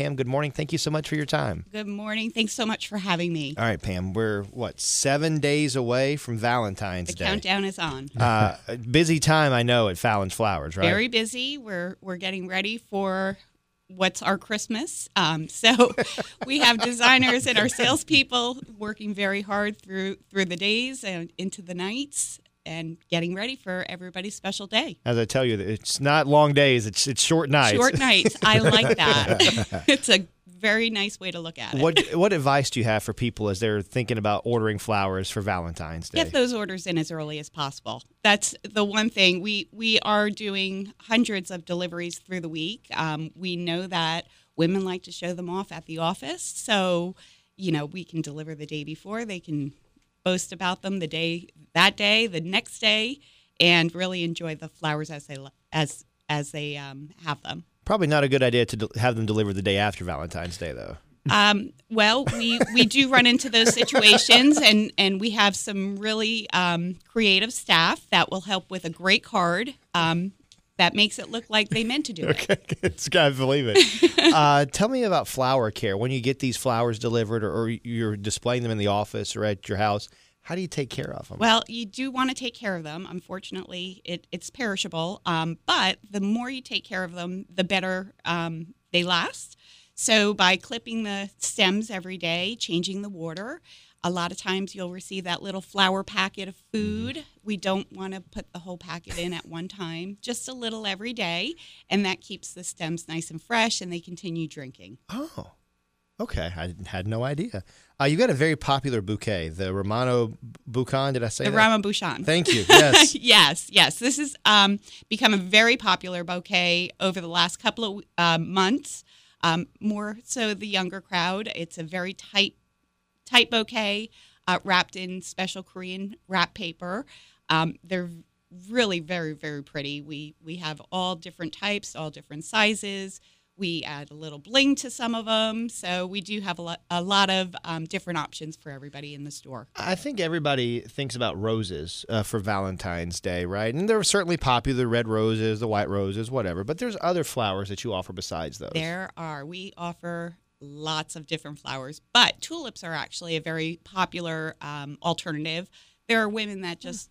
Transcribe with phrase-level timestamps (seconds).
[0.00, 0.50] Pam, good morning.
[0.50, 1.66] Thank you so much for your time.
[1.70, 2.30] Good morning.
[2.30, 3.54] Thanks so much for having me.
[3.58, 7.26] All right, Pam, we're what seven days away from Valentine's The Day.
[7.26, 8.08] countdown is on.
[8.18, 8.56] Uh,
[8.90, 10.86] busy time, I know, at Fallon's Flowers, right?
[10.86, 11.58] Very busy.
[11.58, 13.36] We're we're getting ready for
[13.88, 15.10] what's our Christmas.
[15.16, 15.92] Um, so
[16.46, 21.60] we have designers and our salespeople working very hard through through the days and into
[21.60, 22.40] the nights
[22.70, 24.98] and getting ready for everybody's special day.
[25.04, 27.76] As I tell you, it's not long days; it's it's short nights.
[27.76, 28.36] Short nights.
[28.42, 29.84] I like that.
[29.88, 31.82] it's a very nice way to look at it.
[31.82, 35.40] What what advice do you have for people as they're thinking about ordering flowers for
[35.40, 36.22] Valentine's Day?
[36.22, 38.02] Get those orders in as early as possible.
[38.22, 42.86] That's the one thing we we are doing hundreds of deliveries through the week.
[42.94, 47.16] Um, we know that women like to show them off at the office, so
[47.56, 49.24] you know we can deliver the day before.
[49.24, 49.72] They can
[50.24, 53.20] boast about them the day that day, the next day,
[53.60, 55.36] and really enjoy the flowers as they
[55.72, 57.64] as as they um, have them.
[57.84, 60.72] Probably not a good idea to de- have them delivered the day after Valentine's Day,
[60.72, 60.96] though.
[61.28, 66.48] Um, well, we, we do run into those situations, and, and we have some really
[66.50, 70.32] um, creative staff that will help with a great card um,
[70.80, 72.50] that makes it look like they meant to do it.
[72.50, 74.18] Okay, it's gotta believe it.
[74.34, 75.94] uh, tell me about flower care.
[75.96, 79.44] When you get these flowers delivered, or, or you're displaying them in the office or
[79.44, 80.08] at your house,
[80.40, 81.38] how do you take care of them?
[81.38, 83.06] Well, you do want to take care of them.
[83.08, 88.14] Unfortunately, it, it's perishable, um, but the more you take care of them, the better
[88.24, 89.58] um, they last.
[89.94, 93.60] So, by clipping the stems every day, changing the water,
[94.02, 97.16] a lot of times you'll receive that little flower packet of food.
[97.16, 97.28] Mm-hmm.
[97.44, 100.86] We don't want to put the whole packet in at one time, just a little
[100.86, 101.54] every day,
[101.88, 104.98] and that keeps the stems nice and fresh and they continue drinking.
[105.10, 105.52] Oh.
[106.20, 107.64] Okay, I had no idea.
[107.98, 111.14] Uh, you got a very popular bouquet, the Romano Buchan.
[111.14, 111.56] Did I say the that?
[111.56, 112.24] Rama Bouchan?
[112.24, 112.66] Thank you.
[112.68, 113.98] Yes, yes, yes.
[113.98, 119.02] This has um, become a very popular bouquet over the last couple of uh, months.
[119.42, 121.50] Um, more so the younger crowd.
[121.56, 122.54] It's a very tight,
[123.30, 124.10] tight bouquet
[124.46, 127.06] uh, wrapped in special Korean wrap paper.
[127.48, 128.10] Um, they're
[128.68, 130.00] really very, very pretty.
[130.00, 133.20] We we have all different types, all different sizes.
[133.56, 135.68] We add a little bling to some of them.
[135.68, 139.24] So we do have a lot, a lot of um, different options for everybody in
[139.24, 139.68] the store.
[139.76, 143.74] I think everybody thinks about roses uh, for Valentine's Day, right?
[143.74, 146.64] And they're certainly popular the red roses, the white roses, whatever.
[146.64, 148.72] But there's other flowers that you offer besides those.
[148.72, 149.44] There are.
[149.44, 155.70] We offer lots of different flowers, but tulips are actually a very popular um, alternative.
[156.08, 157.10] There are women that just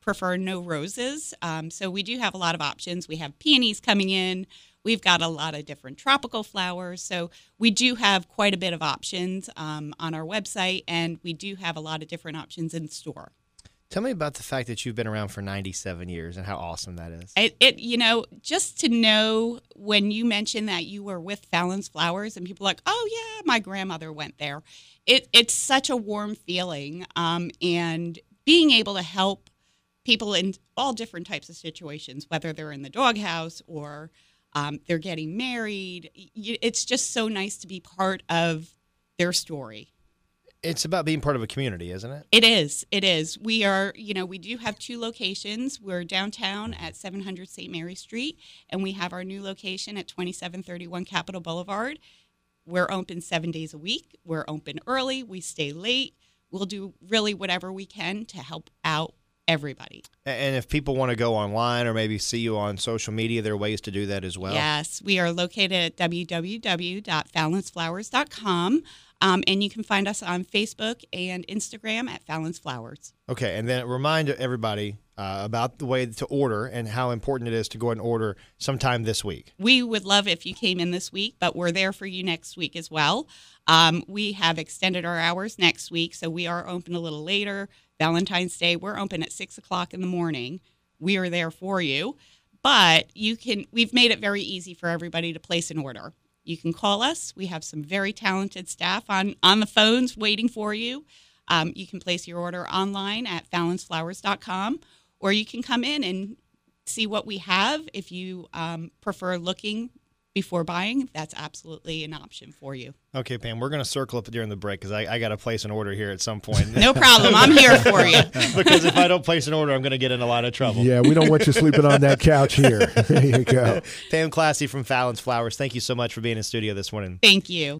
[0.00, 1.34] prefer no roses.
[1.42, 3.08] Um, so we do have a lot of options.
[3.08, 4.46] We have peonies coming in.
[4.84, 7.02] We've got a lot of different tropical flowers.
[7.02, 11.32] So we do have quite a bit of options um, on our website, and we
[11.32, 13.32] do have a lot of different options in store.
[13.90, 16.96] Tell me about the fact that you've been around for 97 years and how awesome
[16.96, 17.32] that is.
[17.36, 21.88] It, it, you know, just to know when you mentioned that you were with Fallon's
[21.88, 24.62] Flowers and people like, oh yeah, my grandmother went there.
[25.06, 29.48] It, it's such a warm feeling, um, and being able to help
[30.04, 34.10] people in all different types of situations, whether they're in the doghouse or
[34.52, 36.10] um, they're getting married.
[36.34, 38.68] It's just so nice to be part of
[39.18, 39.92] their story.
[40.62, 42.26] It's about being part of a community, isn't it?
[42.32, 42.84] It is.
[42.90, 43.38] It is.
[43.38, 45.80] We are, you know, we do have two locations.
[45.80, 47.70] We're downtown at 700 St.
[47.70, 52.00] Mary Street, and we have our new location at 2731 Capital Boulevard.
[52.66, 54.18] We're open seven days a week.
[54.24, 55.22] We're open early.
[55.22, 56.14] We stay late.
[56.50, 59.14] We'll do really whatever we can to help out
[59.48, 60.04] everybody.
[60.24, 63.54] And if people want to go online or maybe see you on social media, there
[63.54, 64.54] are ways to do that as well.
[64.54, 68.82] Yes, we are located at www.fallonsflowers.com.
[69.20, 73.14] Um, and you can find us on Facebook and Instagram at Fallon's Flowers.
[73.28, 77.54] Okay, and then remind everybody uh, about the way to order and how important it
[77.54, 79.52] is to go and order sometime this week.
[79.58, 82.56] We would love if you came in this week, but we're there for you next
[82.56, 83.26] week as well.
[83.66, 87.68] Um, we have extended our hours next week, so we are open a little later.
[87.98, 90.60] Valentine's Day, we're open at six o'clock in the morning.
[91.00, 92.16] We are there for you,
[92.62, 93.66] but you can.
[93.72, 96.12] We've made it very easy for everybody to place an order.
[96.44, 97.34] You can call us.
[97.36, 101.04] We have some very talented staff on on the phones waiting for you.
[101.48, 104.80] Um, you can place your order online at fallonsflowers.com,
[105.20, 106.36] or you can come in and
[106.86, 107.88] see what we have.
[107.92, 109.90] If you um, prefer looking
[110.34, 112.94] before buying, that's absolutely an option for you.
[113.14, 115.36] Okay, Pam, we're going to circle up during the break because I, I got to
[115.36, 116.76] place an order here at some point.
[116.76, 117.34] no problem.
[117.34, 118.22] I'm here for you.
[118.56, 120.52] because if I don't place an order, I'm going to get in a lot of
[120.52, 120.82] trouble.
[120.82, 122.86] Yeah, we don't want you sleeping on that couch here.
[123.08, 123.80] There you go.
[124.10, 127.18] Pam Classey from Fallon's Flowers, thank you so much for being in studio this morning.
[127.22, 127.76] Thank you.